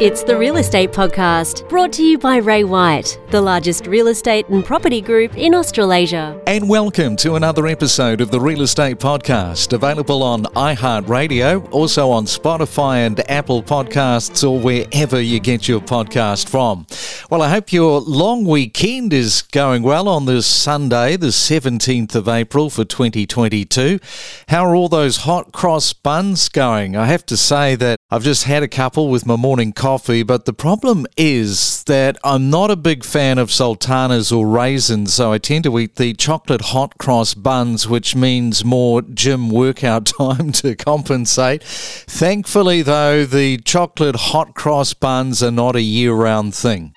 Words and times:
It's 0.00 0.22
the 0.22 0.38
Real 0.38 0.58
Estate 0.58 0.92
Podcast, 0.92 1.68
brought 1.68 1.92
to 1.94 2.04
you 2.04 2.18
by 2.18 2.36
Ray 2.36 2.62
White, 2.62 3.18
the 3.30 3.40
largest 3.40 3.88
real 3.88 4.06
estate 4.06 4.48
and 4.48 4.64
property 4.64 5.00
group 5.00 5.36
in 5.36 5.56
Australasia. 5.56 6.40
And 6.46 6.68
welcome 6.68 7.16
to 7.16 7.34
another 7.34 7.66
episode 7.66 8.20
of 8.20 8.30
the 8.30 8.38
Real 8.38 8.62
Estate 8.62 9.00
Podcast, 9.00 9.72
available 9.72 10.22
on 10.22 10.44
iHeartRadio, 10.44 11.68
also 11.72 12.10
on 12.10 12.26
Spotify 12.26 13.06
and 13.08 13.28
Apple 13.28 13.60
Podcasts, 13.60 14.48
or 14.48 14.60
wherever 14.60 15.20
you 15.20 15.40
get 15.40 15.66
your 15.66 15.80
podcast 15.80 16.48
from. 16.48 16.86
Well, 17.28 17.42
I 17.42 17.48
hope 17.48 17.72
your 17.72 18.00
long 18.00 18.44
weekend 18.44 19.12
is 19.12 19.42
going 19.42 19.82
well 19.82 20.08
on 20.08 20.26
this 20.26 20.46
Sunday, 20.46 21.16
the 21.16 21.32
17th 21.32 22.14
of 22.14 22.28
April 22.28 22.70
for 22.70 22.84
2022. 22.84 23.98
How 24.46 24.64
are 24.64 24.76
all 24.76 24.88
those 24.88 25.16
hot 25.16 25.50
cross 25.50 25.92
buns 25.92 26.48
going? 26.48 26.94
I 26.94 27.06
have 27.06 27.26
to 27.26 27.36
say 27.36 27.74
that 27.74 27.97
I've 28.10 28.22
just 28.22 28.44
had 28.44 28.62
a 28.62 28.68
couple 28.68 29.10
with 29.10 29.26
my 29.26 29.36
morning 29.36 29.74
coffee, 29.74 30.22
but 30.22 30.46
the 30.46 30.54
problem 30.54 31.06
is 31.18 31.84
that 31.84 32.16
I'm 32.24 32.48
not 32.48 32.70
a 32.70 32.76
big 32.76 33.04
fan 33.04 33.36
of 33.36 33.52
sultanas 33.52 34.32
or 34.32 34.48
raisins, 34.48 35.12
so 35.12 35.30
I 35.30 35.36
tend 35.36 35.64
to 35.64 35.78
eat 35.78 35.96
the 35.96 36.14
chocolate 36.14 36.62
hot 36.62 36.96
cross 36.96 37.34
buns, 37.34 37.86
which 37.86 38.16
means 38.16 38.64
more 38.64 39.02
gym 39.02 39.50
workout 39.50 40.06
time 40.18 40.52
to 40.52 40.74
compensate. 40.74 41.62
Thankfully, 41.62 42.80
though, 42.80 43.26
the 43.26 43.58
chocolate 43.58 44.16
hot 44.16 44.54
cross 44.54 44.94
buns 44.94 45.42
are 45.42 45.50
not 45.50 45.76
a 45.76 45.82
year 45.82 46.14
round 46.14 46.54
thing. 46.54 46.94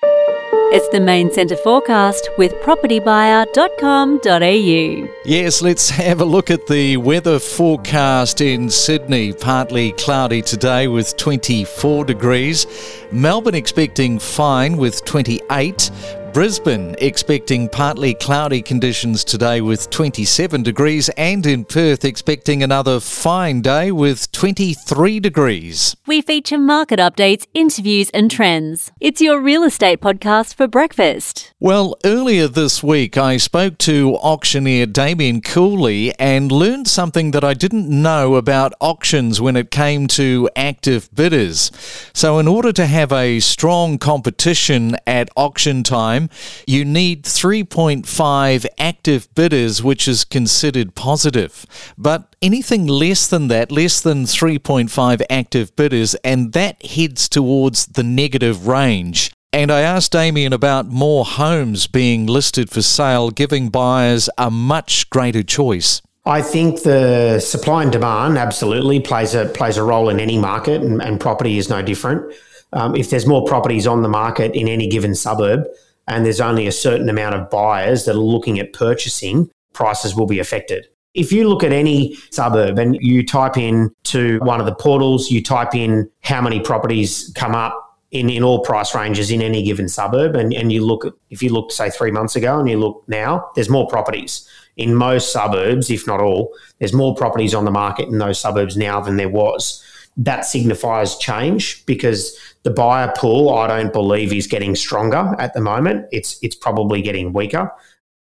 It's 0.74 0.88
the 0.88 1.00
main 1.00 1.30
centre 1.30 1.56
forecast 1.56 2.30
with 2.38 2.54
propertybuyer.com.au. 2.62 5.08
Yes, 5.26 5.60
let's 5.60 5.90
have 5.90 6.22
a 6.22 6.24
look 6.24 6.50
at 6.50 6.66
the 6.66 6.96
weather 6.96 7.38
forecast 7.38 8.40
in 8.40 8.70
Sydney. 8.70 9.34
Partly 9.34 9.92
cloudy 9.92 10.40
today 10.40 10.88
with 10.88 11.14
24 11.18 12.06
degrees. 12.06 12.66
Melbourne 13.12 13.54
expecting 13.54 14.18
fine 14.18 14.78
with 14.78 15.04
28. 15.04 15.90
Brisbane 16.32 16.96
expecting 16.98 17.68
partly 17.68 18.14
cloudy 18.14 18.62
conditions 18.62 19.22
today 19.22 19.60
with 19.60 19.90
27 19.90 20.62
degrees, 20.62 21.10
and 21.10 21.44
in 21.44 21.62
Perth 21.62 22.06
expecting 22.06 22.62
another 22.62 23.00
fine 23.00 23.60
day 23.60 23.92
with 23.92 24.32
23 24.32 25.20
degrees. 25.20 25.94
We 26.06 26.22
feature 26.22 26.56
market 26.56 26.98
updates, 26.98 27.46
interviews, 27.52 28.08
and 28.14 28.30
trends. 28.30 28.92
It's 28.98 29.20
your 29.20 29.42
real 29.42 29.62
estate 29.62 30.00
podcast 30.00 30.54
for 30.54 30.66
breakfast. 30.66 31.52
Well, 31.60 31.96
earlier 32.02 32.48
this 32.48 32.82
week 32.82 33.18
I 33.18 33.36
spoke 33.36 33.76
to 33.78 34.16
auctioneer 34.16 34.86
Damien 34.86 35.42
Cooley 35.42 36.18
and 36.18 36.50
learned 36.50 36.88
something 36.88 37.32
that 37.32 37.44
I 37.44 37.52
didn't 37.52 37.90
know 37.90 38.36
about 38.36 38.72
auctions 38.80 39.38
when 39.38 39.54
it 39.54 39.70
came 39.70 40.06
to 40.08 40.48
active 40.56 41.14
bidders. 41.14 41.70
So, 42.14 42.38
in 42.38 42.48
order 42.48 42.72
to 42.72 42.86
have 42.86 43.12
a 43.12 43.40
strong 43.40 43.98
competition 43.98 44.96
at 45.06 45.28
auction 45.36 45.82
time, 45.82 46.21
you 46.66 46.84
need 46.84 47.24
3.5 47.24 48.66
active 48.78 49.34
bidders, 49.34 49.82
which 49.82 50.06
is 50.06 50.24
considered 50.24 50.94
positive. 50.94 51.66
But 51.96 52.34
anything 52.42 52.86
less 52.86 53.26
than 53.26 53.48
that, 53.48 53.72
less 53.72 54.00
than 54.00 54.24
3.5 54.24 55.22
active 55.30 55.74
bidders, 55.76 56.14
and 56.16 56.52
that 56.52 56.84
heads 56.84 57.28
towards 57.28 57.86
the 57.86 58.02
negative 58.02 58.66
range. 58.66 59.32
And 59.54 59.70
I 59.70 59.82
asked 59.82 60.12
Damien 60.12 60.54
about 60.54 60.86
more 60.86 61.26
homes 61.26 61.86
being 61.86 62.26
listed 62.26 62.70
for 62.70 62.80
sale, 62.80 63.30
giving 63.30 63.68
buyers 63.68 64.30
a 64.38 64.50
much 64.50 65.10
greater 65.10 65.42
choice. 65.42 66.00
I 66.24 66.40
think 66.40 66.84
the 66.84 67.40
supply 67.40 67.82
and 67.82 67.92
demand 67.92 68.38
absolutely 68.38 69.00
plays 69.00 69.34
a 69.34 69.46
plays 69.46 69.76
a 69.76 69.82
role 69.82 70.08
in 70.08 70.20
any 70.20 70.38
market, 70.38 70.80
and, 70.80 71.02
and 71.02 71.20
property 71.20 71.58
is 71.58 71.68
no 71.68 71.82
different. 71.82 72.32
Um, 72.72 72.96
if 72.96 73.10
there's 73.10 73.26
more 73.26 73.44
properties 73.44 73.86
on 73.86 74.02
the 74.02 74.08
market 74.08 74.54
in 74.54 74.68
any 74.68 74.88
given 74.88 75.14
suburb, 75.14 75.66
and 76.08 76.24
there's 76.24 76.40
only 76.40 76.66
a 76.66 76.72
certain 76.72 77.08
amount 77.08 77.34
of 77.34 77.50
buyers 77.50 78.04
that 78.04 78.12
are 78.12 78.18
looking 78.18 78.58
at 78.58 78.72
purchasing, 78.72 79.50
prices 79.72 80.14
will 80.14 80.26
be 80.26 80.38
affected. 80.38 80.86
If 81.14 81.30
you 81.30 81.48
look 81.48 81.62
at 81.62 81.72
any 81.72 82.16
suburb 82.30 82.78
and 82.78 82.96
you 83.00 83.24
type 83.26 83.56
in 83.56 83.90
to 84.04 84.38
one 84.40 84.60
of 84.60 84.66
the 84.66 84.74
portals, 84.74 85.30
you 85.30 85.42
type 85.42 85.74
in 85.74 86.10
how 86.22 86.40
many 86.40 86.60
properties 86.60 87.30
come 87.34 87.54
up 87.54 87.78
in, 88.12 88.30
in 88.30 88.42
all 88.42 88.60
price 88.60 88.94
ranges 88.94 89.30
in 89.30 89.42
any 89.42 89.62
given 89.62 89.88
suburb, 89.88 90.36
and, 90.36 90.52
and 90.54 90.70
you 90.72 90.84
look 90.84 91.04
at, 91.04 91.12
if 91.30 91.42
you 91.42 91.50
looked, 91.50 91.72
say, 91.72 91.90
three 91.90 92.10
months 92.10 92.36
ago 92.36 92.58
and 92.58 92.68
you 92.68 92.78
look 92.78 93.02
now, 93.08 93.50
there's 93.54 93.70
more 93.70 93.88
properties. 93.88 94.48
In 94.76 94.94
most 94.94 95.32
suburbs, 95.32 95.90
if 95.90 96.06
not 96.06 96.20
all, 96.20 96.54
there's 96.78 96.92
more 96.94 97.14
properties 97.14 97.54
on 97.54 97.64
the 97.64 97.70
market 97.70 98.08
in 98.08 98.18
those 98.18 98.40
suburbs 98.40 98.76
now 98.76 99.00
than 99.00 99.16
there 99.16 99.28
was. 99.28 99.82
That 100.16 100.44
signifies 100.44 101.16
change 101.16 101.84
because 101.86 102.36
the 102.64 102.70
buyer 102.70 103.12
pool, 103.16 103.50
I 103.50 103.66
don't 103.66 103.92
believe, 103.92 104.32
is 104.32 104.46
getting 104.46 104.76
stronger 104.76 105.34
at 105.38 105.54
the 105.54 105.60
moment. 105.60 106.06
It's 106.12 106.38
it's 106.42 106.54
probably 106.54 107.02
getting 107.02 107.32
weaker. 107.32 107.72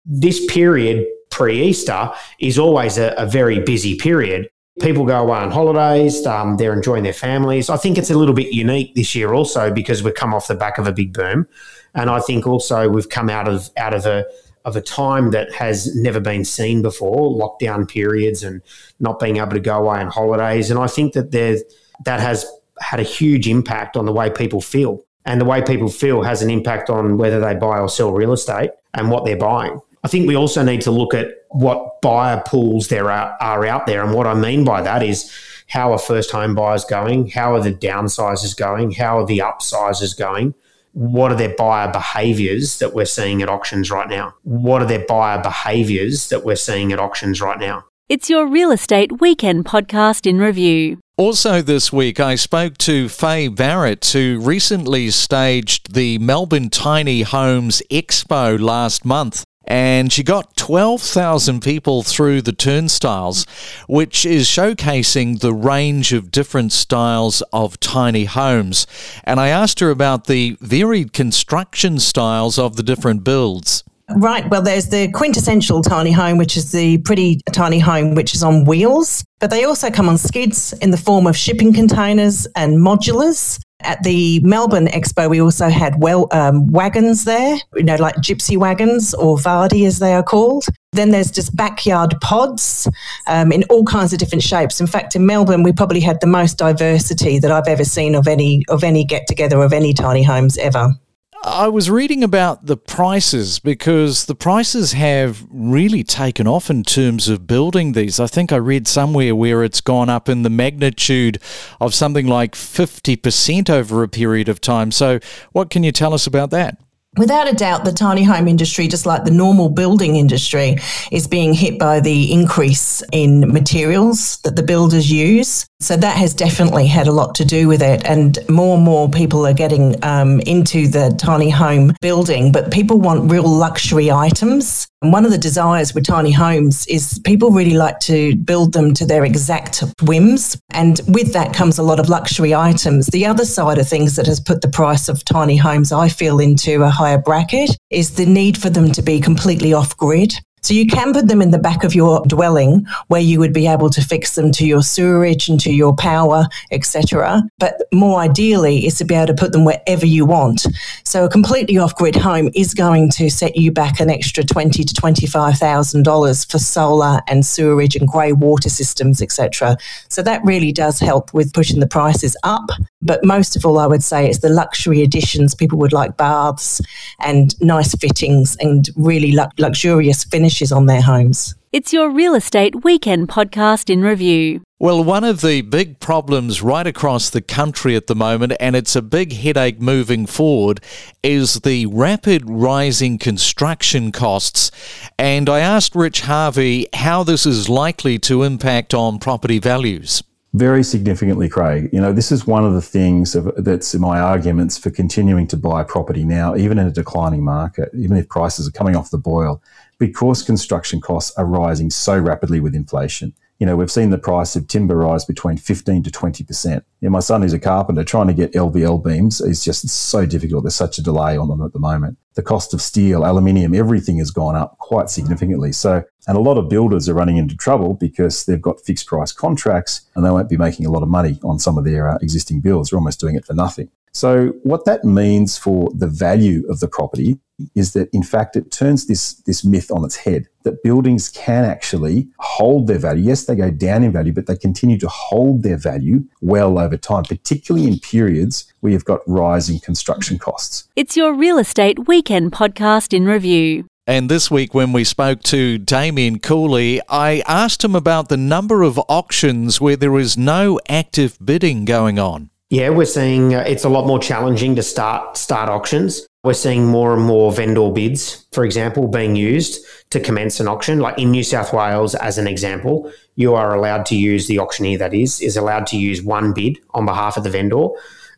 This 0.06 0.46
period 0.48 1.06
pre 1.30 1.62
Easter 1.62 2.12
is 2.40 2.58
always 2.58 2.98
a, 2.98 3.14
a, 3.18 3.26
very 3.26 3.60
busy 3.60 3.96
period. 3.96 4.50
People 4.80 5.06
go 5.06 5.20
away 5.20 5.40
on 5.40 5.52
holidays. 5.52 6.26
Um, 6.26 6.58
they're 6.58 6.74
enjoying 6.74 7.04
their 7.04 7.14
families. 7.14 7.70
I 7.70 7.78
think 7.78 7.98
it's 7.98 8.12
a 8.12 8.18
little 8.18 8.36
bit 8.36 8.54
unique 8.54 8.96
this 8.96 9.16
year 9.16 9.34
also 9.34 9.72
because 9.72 10.04
we've 10.04 10.14
come 10.14 10.34
off 10.34 10.48
the 10.48 10.56
back 10.56 10.78
of 10.78 10.88
a 10.88 10.94
big 10.94 11.14
boom, 11.14 11.48
and 11.94 12.10
I 12.10 12.20
think 12.20 12.46
also 12.46 12.90
we've 12.90 13.10
come 13.10 13.30
out 13.30 13.48
of 13.48 13.70
out 13.78 13.94
of 13.94 14.06
a 14.06 14.26
of 14.68 14.76
a 14.76 14.82
time 14.82 15.32
that 15.32 15.50
has 15.54 15.96
never 15.96 16.20
been 16.20 16.44
seen 16.44 16.82
before, 16.82 17.32
lockdown 17.32 17.88
periods 17.88 18.44
and 18.44 18.62
not 19.00 19.18
being 19.18 19.38
able 19.38 19.52
to 19.52 19.62
go 19.62 19.78
away 19.78 20.00
on 20.00 20.08
holidays. 20.08 20.70
And 20.70 20.78
I 20.78 20.88
think 20.88 21.14
that 21.14 21.32
there 21.32 21.58
that 22.04 22.20
has 22.20 22.46
had 22.82 23.00
a 23.00 23.04
huge 23.04 23.48
impact 23.48 23.96
on 23.96 24.06
the 24.06 24.12
way 24.12 24.30
people 24.30 24.60
feel. 24.60 25.04
And 25.26 25.40
the 25.40 25.46
way 25.46 25.62
people 25.62 25.90
feel 25.90 26.22
has 26.22 26.42
an 26.42 26.50
impact 26.50 26.90
on 26.90 27.18
whether 27.18 27.40
they 27.40 27.56
buy 27.56 27.80
or 27.80 27.88
sell 27.88 28.12
real 28.12 28.34
estate 28.34 28.72
and 28.94 29.10
what 29.10 29.24
they're 29.24 29.38
buying. 29.38 29.80
I 30.04 30.10
think 30.10 30.28
we 30.28 30.36
also 30.36 30.64
need 30.64 30.82
to 30.82 30.92
look 30.92 31.14
at 31.14 31.28
what 31.50 32.02
buyer 32.02 32.44
pools 32.46 32.90
there 32.90 33.10
are, 33.10 33.38
are 33.40 33.66
out 33.66 33.88
there. 33.88 34.04
And 34.04 34.14
what 34.14 34.28
I 34.28 34.34
mean 34.34 34.66
by 34.66 34.82
that 34.82 35.02
is 35.02 35.32
how 35.68 35.94
are 35.94 35.98
first 35.98 36.32
home 36.32 36.56
buyers 36.56 36.84
going? 36.84 37.30
How 37.30 37.56
are 37.56 37.62
the 37.62 37.74
downsizes 37.74 38.56
going? 38.56 38.92
How 38.92 39.20
are 39.20 39.26
the 39.26 39.40
upsizes 39.40 40.18
going? 40.18 40.54
What 40.98 41.32
are 41.32 41.36
their 41.36 41.54
buyer 41.54 41.92
behaviors 41.92 42.80
that 42.80 42.96
we're 42.96 43.06
seeing 43.06 43.44
at 43.44 43.50
auctions 43.50 43.92
right 43.92 44.10
now? 44.10 44.34
What 44.42 44.82
are 44.82 44.88
their 44.88 45.06
buyer 45.06 45.40
behaviors 45.40 46.30
that 46.30 46.44
we're 46.44 46.56
seeing 46.56 46.92
at 46.92 46.98
auctions 46.98 47.40
right 47.40 47.60
now? 47.60 47.86
It's 48.10 48.32
your 48.32 48.48
real 48.48 48.72
estate 48.72 49.22
weekend 49.22 49.66
podcast 49.66 50.26
in 50.26 50.40
review. 50.40 50.98
Also, 51.16 51.62
this 51.62 51.94
week, 51.94 52.20
I 52.20 52.34
spoke 52.34 52.80
to 52.80 53.10
Faye 53.10 53.48
Barrett, 53.48 54.08
who 54.08 54.40
recently 54.42 55.12
staged 55.12 55.94
the 55.94 56.18
Melbourne 56.18 56.72
Tiny 56.72 57.22
Homes 57.22 57.84
Expo 57.92 58.60
last 58.60 59.06
month. 59.06 59.44
And 59.68 60.12
she 60.14 60.24
got 60.24 60.56
12,000 60.56 61.62
people 61.62 62.02
through 62.02 62.42
the 62.42 62.54
turnstiles, 62.54 63.46
which 63.88 64.26
is 64.26 64.48
showcasing 64.48 65.42
the 65.42 65.54
range 65.54 66.14
of 66.14 66.32
different 66.32 66.72
styles 66.72 67.42
of 67.52 67.80
tiny 67.80 68.26
homes. 68.26 68.88
And 69.26 69.40
I 69.40 69.50
asked 69.50 69.82
her 69.82 69.90
about 69.90 70.26
the 70.26 70.58
varied 70.62 71.12
construction 71.12 72.00
styles 72.00 72.58
of 72.58 72.78
the 72.78 72.84
different 72.84 73.26
builds. 73.26 73.84
Right. 74.16 74.50
Well, 74.50 74.62
there's 74.62 74.88
the 74.88 75.12
quintessential 75.12 75.82
tiny 75.82 76.14
home, 76.14 76.38
which 76.38 76.56
is 76.56 76.72
the 76.72 77.00
pretty 77.00 77.42
tiny 77.52 77.80
home, 77.80 78.16
which 78.16 78.34
is 78.34 78.42
on 78.42 78.64
wheels. 78.64 79.26
But 79.40 79.50
they 79.50 79.66
also 79.66 79.92
come 79.92 80.08
on 80.08 80.18
skids 80.18 80.72
in 80.82 80.92
the 80.92 80.98
form 80.98 81.28
of 81.28 81.36
shipping 81.36 81.74
containers 81.74 82.48
and 82.56 82.78
modulars. 82.78 83.60
At 83.82 84.02
the 84.04 84.40
Melbourne 84.40 84.88
Expo, 84.88 85.30
we 85.30 85.40
also 85.40 85.70
had 85.70 86.02
well 86.02 86.28
um, 86.32 86.72
wagons 86.72 87.26
there, 87.26 87.58
you 87.76 87.84
know, 87.84 87.96
like 87.96 88.16
gypsy 88.16 88.58
wagons 88.58 89.14
or 89.14 89.38
Vardy 89.38 89.86
as 89.86 90.00
they 90.00 90.14
are 90.14 90.24
called. 90.24 90.66
Then 90.94 91.12
there's 91.12 91.30
just 91.30 91.56
backyard 91.56 92.16
pods 92.22 92.88
um, 93.28 93.52
in 93.52 93.64
all 93.70 93.84
kinds 93.84 94.14
of 94.14 94.20
different 94.20 94.44
shapes. 94.44 94.82
In 94.82 94.88
fact, 94.88 95.16
in 95.16 95.28
Melbourne, 95.28 95.62
we 95.62 95.72
probably 95.72 96.00
had 96.00 96.20
the 96.22 96.28
most 96.28 96.58
diversity 96.58 97.38
that 97.38 97.52
I've 97.52 97.68
ever 97.68 97.84
seen 97.84 98.16
of 98.16 98.28
any 98.28 98.64
of 98.70 98.84
any 98.84 99.06
get 99.06 99.28
together 99.28 99.62
of 99.62 99.74
any 99.74 99.94
tiny 99.94 100.24
homes 100.24 100.58
ever. 100.58 100.96
I 101.44 101.68
was 101.68 101.90
reading 101.90 102.24
about 102.24 102.66
the 102.66 102.78
prices 102.78 103.60
because 103.60 104.26
the 104.26 104.36
prices 104.36 104.94
have 104.94 105.46
really 105.50 106.04
taken 106.04 106.48
off 106.48 106.70
in 106.70 106.84
terms 106.84 107.30
of 107.30 107.48
building 107.48 107.92
these. 107.92 108.20
I 108.20 108.28
think 108.28 108.52
I 108.52 108.58
read 108.58 108.88
somewhere 108.88 109.36
where 109.36 109.64
it's 109.64 109.82
gone 109.82 110.10
up 110.10 110.28
in 110.28 110.42
the 110.42 110.50
magnitude 110.50 111.40
of 111.80 111.94
something 111.94 112.28
like 112.28 112.54
50% 112.54 113.70
over 113.70 114.04
a 114.04 114.08
period 114.08 114.50
of 114.50 114.60
time. 114.60 114.92
So, 114.92 115.20
what 115.52 115.70
can 115.70 115.84
you 115.84 115.92
tell 115.92 116.14
us 116.14 116.28
about 116.28 116.50
that? 116.52 116.80
Without 117.18 117.50
a 117.50 117.54
doubt, 117.54 117.84
the 117.84 117.92
tiny 117.92 118.24
home 118.24 118.48
industry, 118.48 118.88
just 118.88 119.06
like 119.06 119.24
the 119.24 119.32
normal 119.32 119.70
building 119.70 120.16
industry, 120.16 120.78
is 121.12 121.28
being 121.28 121.54
hit 121.54 121.80
by 121.80 122.00
the 122.00 122.32
increase 122.32 123.02
in 123.12 123.52
materials 123.52 124.38
that 124.44 124.56
the 124.56 124.64
builders 124.64 125.12
use. 125.12 125.66
So 125.80 125.96
that 125.98 126.18
has 126.18 126.34
definitely 126.34 126.88
had 126.88 127.08
a 127.08 127.12
lot 127.12 127.36
to 127.36 127.46
do 127.46 127.68
with 127.68 127.82
it. 127.82 128.06
And 128.06 128.38
more 128.50 128.76
and 128.76 128.84
more 128.84 129.10
people 129.10 129.46
are 129.46 129.54
getting 129.54 129.96
um, 130.04 130.40
into 130.42 130.88
the 130.88 131.14
tiny 131.18 131.50
home 131.50 131.94
building, 132.02 132.52
but 132.52 132.72
people 132.72 133.00
want 133.00 133.32
real 133.32 133.48
luxury 133.48 134.12
items. 134.12 134.88
And 135.04 135.14
one 135.14 135.26
of 135.26 135.32
the 135.32 135.38
desires 135.38 135.94
with 135.94 136.08
tiny 136.08 136.32
homes 136.32 136.88
is 136.88 137.20
people 137.24 137.52
really 137.52 137.76
like 137.76 138.00
to 138.02 138.36
build 138.38 138.74
them 138.74 138.96
to 138.96 139.06
their 139.06 139.26
exact 139.26 139.84
whims. 140.02 140.60
And 140.72 141.00
with 141.08 141.34
that 141.34 141.54
comes 141.54 141.78
a 141.78 141.84
lot 141.84 142.00
of 142.00 142.10
luxury 142.10 142.56
items. 142.56 143.06
The 143.08 143.28
other 143.28 143.46
side 143.46 143.78
of 143.78 143.88
things 143.88 144.16
that 144.16 144.26
has 144.26 144.40
put 144.40 144.62
the 144.62 144.70
price 144.70 145.08
of 145.08 145.24
tiny 145.24 145.56
homes, 145.56 145.92
I 145.92 146.10
feel, 146.10 146.40
into 146.40 146.82
a 146.82 146.90
higher 146.90 147.20
bracket 147.20 147.78
is 147.92 148.16
the 148.16 148.26
need 148.26 148.58
for 148.58 148.72
them 148.72 148.92
to 148.94 149.04
be 149.04 149.20
completely 149.20 149.72
off 149.72 149.96
grid. 149.98 150.34
So 150.62 150.74
you 150.74 150.88
can 150.88 151.14
put 151.14 151.28
them 151.28 151.42
in 151.42 151.52
the 151.52 151.60
back 151.60 151.84
of 151.84 151.96
your 151.96 152.22
dwelling 152.26 152.86
where 153.08 153.22
you 153.22 153.40
would 153.40 153.54
be 153.54 153.68
able 153.68 153.90
to 153.92 154.02
fix 154.02 154.36
them 154.36 154.52
to 154.54 154.66
your 154.66 154.82
sewerage 154.82 155.48
and 155.48 155.60
to 155.62 155.72
your 155.72 155.96
power, 155.96 156.46
etc. 156.72 157.44
But 157.60 157.82
more 157.94 158.20
ideally 158.20 158.86
is 158.86 158.98
to 158.98 159.06
be 159.06 159.16
able 159.16 159.28
to 159.28 159.34
put 159.34 159.52
them 159.52 159.66
wherever 159.66 160.06
you 160.06 160.26
want. 160.26 160.68
So 161.04 161.26
a 161.26 161.30
completely 161.30 161.78
off-grid 161.78 162.16
home 162.16 162.50
is 162.54 162.74
going 162.74 163.12
to 163.12 163.30
set 163.30 163.56
you 163.56 163.72
back 163.72 164.00
an 164.00 164.10
extra 164.10 164.44
twenty 164.44 164.84
to 164.84 164.94
twenty-five 164.94 165.58
thousand 165.58 166.04
dollars 166.04 166.44
for 166.44 166.60
solar 166.60 167.22
and 167.28 167.46
sewerage 167.46 167.96
and 167.96 168.08
grey 168.08 168.34
water 168.34 168.70
systems, 168.70 169.22
etc. 169.22 169.78
So 170.10 170.22
that 170.24 170.44
really 170.44 170.72
does 170.72 171.00
help 171.00 171.34
with 171.34 171.54
pushing 171.54 171.80
the 171.80 171.88
prices 171.88 172.36
up. 172.44 172.70
But 173.08 173.24
most 173.24 173.56
of 173.56 173.66
all, 173.66 173.80
I 173.80 173.88
would 173.88 174.04
say 174.04 174.28
it's 174.28 174.40
the 174.40 174.50
luxury 174.50 175.02
additions. 175.02 175.56
People 175.56 175.80
would 175.80 175.94
like 175.94 176.18
baths 176.18 176.82
and 177.22 177.60
nice 177.62 177.96
fittings 177.96 178.58
and 178.60 178.90
really 178.98 179.32
lu- 179.32 179.50
luxurious 179.58 180.26
finishes 180.26 180.72
on 180.72 180.86
their 180.86 181.02
homes. 181.02 181.56
It's 181.72 181.94
your 181.94 182.10
real 182.10 182.36
estate 182.36 182.84
weekend 182.84 183.30
podcast 183.30 183.90
in 183.90 184.02
review. 184.02 184.62
Well, 184.80 185.04
one 185.04 185.24
of 185.24 185.42
the 185.42 185.62
big 185.62 186.00
problems 186.00 186.62
right 186.62 186.86
across 186.86 187.30
the 187.30 187.42
country 187.42 187.96
at 187.96 188.08
the 188.08 188.16
moment, 188.16 188.54
and 188.60 188.76
it's 188.76 188.96
a 188.96 189.02
big 189.02 189.34
headache 189.34 189.82
moving 189.82 190.26
forward, 190.26 190.82
is 191.24 191.56
the 191.62 191.86
rapid 191.88 192.44
rising 192.50 193.18
construction 193.18 194.12
costs. 194.12 194.72
And 195.18 195.50
I 195.50 195.60
asked 195.60 195.96
Rich 195.96 196.22
Harvey 196.22 196.88
how 196.94 197.24
this 197.24 197.46
is 197.46 197.70
likely 197.70 198.20
to 198.20 198.44
impact 198.44 198.94
on 198.94 199.20
property 199.20 199.60
values. 199.60 200.24
Very 200.58 200.84
significantly, 200.84 201.48
Craig. 201.48 201.88
You 201.94 202.02
know, 202.02 202.12
this 202.12 202.32
is 202.32 202.48
one 202.48 202.66
of 202.66 202.74
the 202.74 202.82
things 202.82 203.36
of, 203.36 203.52
that's 203.58 203.94
my 203.94 204.20
arguments 204.20 204.76
for 204.76 204.90
continuing 204.90 205.46
to 205.50 205.58
buy 205.58 205.84
property 205.84 206.26
now, 206.26 206.56
even 206.56 206.80
in 206.80 206.88
a 206.88 206.92
declining 206.92 207.44
market, 207.44 207.92
even 207.94 208.18
if 208.18 208.28
prices 208.28 208.68
are 208.68 208.72
coming 208.72 208.96
off 208.96 209.12
the 209.12 209.20
boil 209.20 209.62
because 210.00 210.42
construction 210.42 211.00
costs 211.00 211.36
are 211.38 211.46
rising 211.46 211.92
so 211.92 212.18
rapidly 212.18 212.60
with 212.60 212.74
inflation. 212.74 213.34
You 213.60 213.66
know, 213.66 213.76
we've 213.76 213.92
seen 213.92 214.12
the 214.12 214.20
price 214.20 214.56
of 214.56 214.68
timber 214.68 214.98
rise 214.98 215.26
between 215.26 215.58
15 215.58 216.04
to 216.04 216.12
20%. 216.12 216.76
You 216.76 216.82
know, 217.02 217.10
my 217.10 217.20
son, 217.20 217.42
who's 217.42 217.54
a 217.54 217.60
carpenter, 217.60 218.04
trying 218.04 218.28
to 218.28 218.34
get 218.34 218.54
LVL 218.54 219.04
beams 219.04 219.42
is 219.42 219.64
just 219.64 219.88
so 219.90 220.28
difficult. 220.28 220.64
There's 220.64 220.76
such 220.76 221.00
a 221.00 221.04
delay 221.04 221.38
on 221.38 221.48
them 221.48 221.64
at 221.64 221.74
the 221.74 221.80
moment. 221.80 222.18
The 222.36 222.44
cost 222.44 222.74
of 222.76 222.84
steel, 222.84 223.26
aluminium, 223.26 223.74
everything 223.74 224.20
has 224.20 224.30
gone 224.30 224.56
up 224.56 224.78
quite 224.78 225.10
significantly. 225.10 225.72
So, 225.72 226.04
and 226.28 226.38
a 226.38 226.42
lot 226.42 226.60
of 226.60 226.70
builders 226.70 227.10
are 227.10 227.16
running 227.16 227.38
into 227.38 227.58
trouble 227.58 227.96
because 227.96 228.46
they've 228.46 228.62
got 228.62 228.82
fixed 228.86 229.08
price 229.08 229.32
contracts 229.32 230.02
and 230.16 230.24
they 230.24 230.30
won't 230.30 230.50
be 230.50 230.58
making 230.58 230.86
a 230.86 230.92
lot 230.92 231.02
of 231.02 231.10
money 231.10 231.40
on 231.44 231.58
some 231.58 231.80
of 231.80 231.84
their 231.84 232.10
uh, 232.10 232.18
existing 232.22 232.62
builds. 232.62 232.92
They're 232.92 233.00
almost 233.00 233.20
doing 233.20 233.36
it 233.36 233.46
for 233.46 233.54
nothing. 233.54 233.90
So, 234.18 234.54
what 234.64 234.86
that 234.86 235.04
means 235.04 235.60
for 235.60 235.92
the 235.94 236.08
value 236.08 236.66
of 236.70 236.80
the 236.80 236.88
property 236.88 237.40
is 237.76 237.94
that, 237.94 238.10
in 238.12 238.24
fact, 238.24 238.56
it 238.56 238.72
turns 238.72 239.06
this, 239.06 239.36
this 239.46 239.64
myth 239.64 239.92
on 239.92 240.04
its 240.04 240.16
head 240.16 240.48
that 240.64 240.82
buildings 240.82 241.30
can 241.30 241.64
actually 241.64 242.28
hold 242.40 242.88
their 242.88 242.98
value. 242.98 243.26
Yes, 243.26 243.46
they 243.46 243.54
go 243.56 243.70
down 243.70 244.04
in 244.04 244.12
value, 244.12 244.34
but 244.34 244.48
they 244.48 244.56
continue 244.56 244.98
to 244.98 245.08
hold 245.08 245.62
their 245.62 245.78
value 245.78 246.24
well 246.42 246.80
over 246.80 246.98
time, 246.98 247.26
particularly 247.26 247.88
in 247.88 248.00
periods 248.00 248.66
where 248.80 248.92
you've 248.92 249.06
got 249.06 249.20
rising 249.28 249.80
construction 249.80 250.40
costs. 250.40 250.90
It's 250.96 251.16
your 251.16 251.32
real 251.32 251.60
estate 251.60 252.08
weekend 252.08 252.54
podcast 252.54 253.14
in 253.14 253.28
review. 253.28 253.86
And 254.08 254.32
this 254.32 254.50
week, 254.50 254.74
when 254.74 254.94
we 254.94 255.04
spoke 255.04 255.44
to 255.44 255.78
Damien 255.78 256.40
Cooley, 256.40 257.02
I 257.08 257.44
asked 257.46 257.84
him 257.84 257.96
about 257.96 258.30
the 258.30 258.38
number 258.38 258.82
of 258.82 259.00
auctions 259.08 259.80
where 259.80 259.96
there 259.96 260.18
is 260.18 260.36
no 260.36 260.80
active 260.90 261.38
bidding 261.40 261.86
going 261.86 262.18
on. 262.18 262.50
Yeah, 262.70 262.90
we're 262.90 263.06
seeing 263.06 263.56
uh, 263.56 263.62
it's 263.62 263.86
a 263.86 263.90
lot 263.90 264.08
more 264.08 264.20
challenging 264.20 264.76
to 264.76 264.84
start 264.84 265.38
start 265.38 265.70
auctions. 265.70 266.28
We're 266.44 266.54
seeing 266.54 266.86
more 266.86 267.14
and 267.14 267.24
more 267.24 267.52
vendor 267.52 267.90
bids, 267.92 268.46
for 268.52 268.66
example, 268.66 269.08
being 269.08 269.36
used 269.38 269.86
to 270.10 270.20
commence 270.20 270.60
an 270.60 270.68
auction. 270.68 271.00
Like 271.00 271.18
in 271.18 271.32
New 271.32 271.44
South 271.44 271.72
Wales, 271.72 272.14
as 272.16 272.38
an 272.38 272.46
example, 272.46 273.12
you 273.36 273.56
are 273.56 273.74
allowed 273.74 274.06
to 274.08 274.18
use 274.18 274.48
the 274.48 274.60
auctioneer 274.60 274.98
that 274.98 275.14
is 275.14 275.40
is 275.40 275.56
allowed 275.56 275.88
to 275.88 275.98
use 275.98 276.22
one 276.22 276.52
bid 276.54 276.78
on 276.94 277.06
behalf 277.06 277.38
of 277.38 277.44
the 277.46 277.50
vendor. 277.50 277.88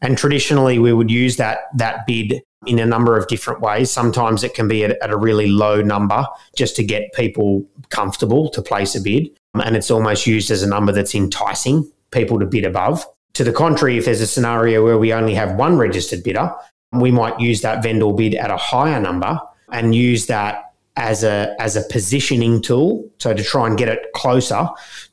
And 0.01 0.17
traditionally, 0.17 0.77
we 0.77 0.93
would 0.93 1.09
use 1.09 1.37
that 1.37 1.61
that 1.75 2.05
bid 2.05 2.43
in 2.67 2.77
a 2.77 2.85
number 2.85 3.17
of 3.17 3.27
different 3.27 3.61
ways. 3.61 3.89
Sometimes 3.89 4.43
it 4.43 4.53
can 4.53 4.67
be 4.67 4.83
at, 4.83 4.91
at 5.01 5.09
a 5.09 5.17
really 5.17 5.47
low 5.47 5.81
number 5.81 6.23
just 6.55 6.75
to 6.75 6.83
get 6.83 7.13
people 7.13 7.65
comfortable 7.89 8.47
to 8.49 8.61
place 8.61 8.93
a 8.93 9.01
bid, 9.01 9.29
and 9.55 9.75
it's 9.75 9.89
almost 9.89 10.27
used 10.27 10.51
as 10.51 10.61
a 10.61 10.67
number 10.67 10.91
that's 10.91 11.15
enticing 11.15 11.91
people 12.11 12.37
to 12.37 12.45
bid 12.45 12.65
above. 12.65 13.07
To 13.33 13.43
the 13.43 13.53
contrary, 13.53 13.97
if 13.97 14.05
there's 14.05 14.21
a 14.21 14.27
scenario 14.27 14.83
where 14.83 14.97
we 14.97 15.13
only 15.13 15.33
have 15.35 15.55
one 15.55 15.77
registered 15.77 16.23
bidder, 16.23 16.53
we 16.91 17.11
might 17.11 17.39
use 17.39 17.61
that 17.61 17.83
vendor 17.83 18.11
bid 18.11 18.35
at 18.35 18.51
a 18.51 18.57
higher 18.57 18.99
number 18.99 19.39
and 19.71 19.93
use 19.93 20.25
that 20.27 20.73
as 20.95 21.23
a 21.23 21.55
as 21.59 21.75
a 21.75 21.83
positioning 21.83 22.61
tool. 22.61 23.07
So 23.19 23.33
to 23.33 23.43
try 23.43 23.67
and 23.67 23.77
get 23.77 23.87
it 23.87 24.11
closer 24.13 24.67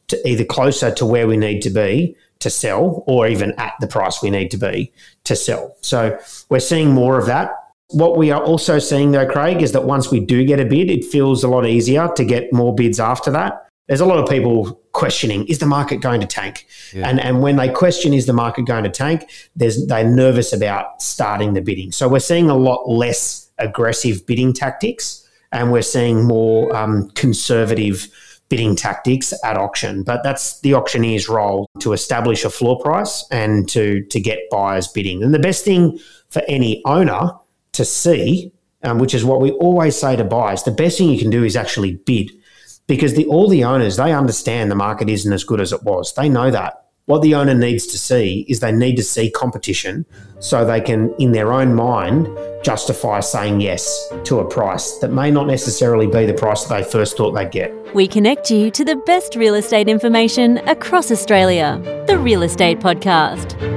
to 0.08 0.28
either 0.28 0.44
closer 0.44 0.90
to 0.94 1.06
where 1.06 1.26
we 1.26 1.36
need 1.36 1.60
to 1.62 1.70
be 1.70 2.16
to 2.38 2.50
sell 2.50 3.04
or 3.06 3.26
even 3.26 3.52
at 3.58 3.74
the 3.80 3.86
price 3.86 4.22
we 4.22 4.30
need 4.30 4.50
to 4.50 4.56
be 4.56 4.92
to 5.24 5.36
sell. 5.36 5.76
So 5.80 6.18
we're 6.48 6.60
seeing 6.60 6.90
more 6.90 7.18
of 7.18 7.26
that. 7.26 7.50
What 7.90 8.16
we 8.16 8.30
are 8.30 8.42
also 8.42 8.78
seeing 8.78 9.12
though, 9.12 9.30
Craig, 9.30 9.62
is 9.62 9.72
that 9.72 9.84
once 9.84 10.10
we 10.10 10.20
do 10.20 10.44
get 10.44 10.60
a 10.60 10.64
bid, 10.64 10.90
it 10.90 11.04
feels 11.04 11.44
a 11.44 11.48
lot 11.48 11.66
easier 11.66 12.08
to 12.16 12.24
get 12.24 12.52
more 12.52 12.74
bids 12.74 12.98
after 12.98 13.30
that 13.32 13.66
there's 13.86 14.00
a 14.00 14.06
lot 14.06 14.18
of 14.18 14.28
people 14.28 14.80
questioning 14.96 15.46
is 15.46 15.58
the 15.58 15.66
market 15.66 16.00
going 16.00 16.20
to 16.20 16.26
tank? 16.26 16.66
Yeah. 16.92 17.08
and 17.08 17.20
and 17.20 17.42
when 17.42 17.56
they 17.56 17.68
question 17.68 18.14
is 18.14 18.26
the 18.26 18.32
market 18.32 18.66
going 18.66 18.84
to 18.84 18.90
tank 18.90 19.28
there's 19.54 19.86
they're 19.86 20.08
nervous 20.08 20.52
about 20.52 21.02
starting 21.02 21.54
the 21.54 21.60
bidding. 21.60 21.92
So 21.92 22.08
we're 22.08 22.28
seeing 22.32 22.48
a 22.50 22.56
lot 22.56 22.88
less 22.88 23.50
aggressive 23.58 24.26
bidding 24.26 24.52
tactics 24.52 25.22
and 25.52 25.70
we're 25.70 25.82
seeing 25.82 26.24
more 26.24 26.74
um, 26.74 27.10
conservative 27.10 28.08
bidding 28.48 28.76
tactics 28.76 29.34
at 29.44 29.56
auction. 29.56 30.02
But 30.02 30.22
that's 30.22 30.60
the 30.60 30.74
auctioneer's 30.74 31.28
role 31.28 31.68
to 31.80 31.92
establish 31.92 32.44
a 32.44 32.50
floor 32.50 32.80
price 32.80 33.24
and 33.30 33.68
to 33.70 34.02
to 34.04 34.20
get 34.20 34.38
buyers 34.50 34.88
bidding. 34.88 35.22
And 35.22 35.34
the 35.34 35.38
best 35.48 35.64
thing 35.64 35.98
for 36.30 36.42
any 36.48 36.82
owner 36.84 37.32
to 37.72 37.84
see 37.84 38.52
um, 38.82 38.98
which 38.98 39.14
is 39.14 39.24
what 39.24 39.40
we 39.40 39.50
always 39.52 39.96
say 39.96 40.16
to 40.16 40.24
buyers 40.24 40.62
the 40.62 40.70
best 40.70 40.98
thing 40.98 41.08
you 41.08 41.18
can 41.18 41.30
do 41.30 41.44
is 41.44 41.56
actually 41.56 41.96
bid 42.06 42.30
because 42.86 43.14
the, 43.14 43.26
all 43.26 43.48
the 43.48 43.64
owners 43.64 43.96
they 43.96 44.12
understand 44.12 44.70
the 44.70 44.74
market 44.74 45.08
isn't 45.08 45.32
as 45.32 45.44
good 45.44 45.60
as 45.60 45.72
it 45.72 45.82
was. 45.82 46.14
They 46.14 46.28
know 46.28 46.50
that. 46.50 46.82
What 47.06 47.22
the 47.22 47.36
owner 47.36 47.54
needs 47.54 47.86
to 47.86 47.98
see 47.98 48.44
is 48.48 48.58
they 48.58 48.72
need 48.72 48.96
to 48.96 49.02
see 49.04 49.30
competition 49.30 50.04
so 50.40 50.64
they 50.64 50.80
can, 50.80 51.14
in 51.20 51.30
their 51.30 51.52
own 51.52 51.72
mind, 51.72 52.28
justify 52.64 53.20
saying 53.20 53.60
yes 53.60 54.12
to 54.24 54.40
a 54.40 54.44
price 54.44 54.98
that 54.98 55.12
may 55.12 55.30
not 55.30 55.46
necessarily 55.46 56.08
be 56.08 56.26
the 56.26 56.34
price 56.34 56.64
that 56.64 56.76
they 56.76 56.90
first 56.90 57.16
thought 57.16 57.30
they'd 57.30 57.52
get. 57.52 57.72
We 57.94 58.08
connect 58.08 58.50
you 58.50 58.72
to 58.72 58.84
the 58.84 58.96
best 59.06 59.36
real 59.36 59.54
estate 59.54 59.88
information 59.88 60.58
across 60.68 61.12
Australia. 61.12 61.80
The 62.08 62.18
Real 62.18 62.42
Estate 62.42 62.80
Podcast. 62.80 63.75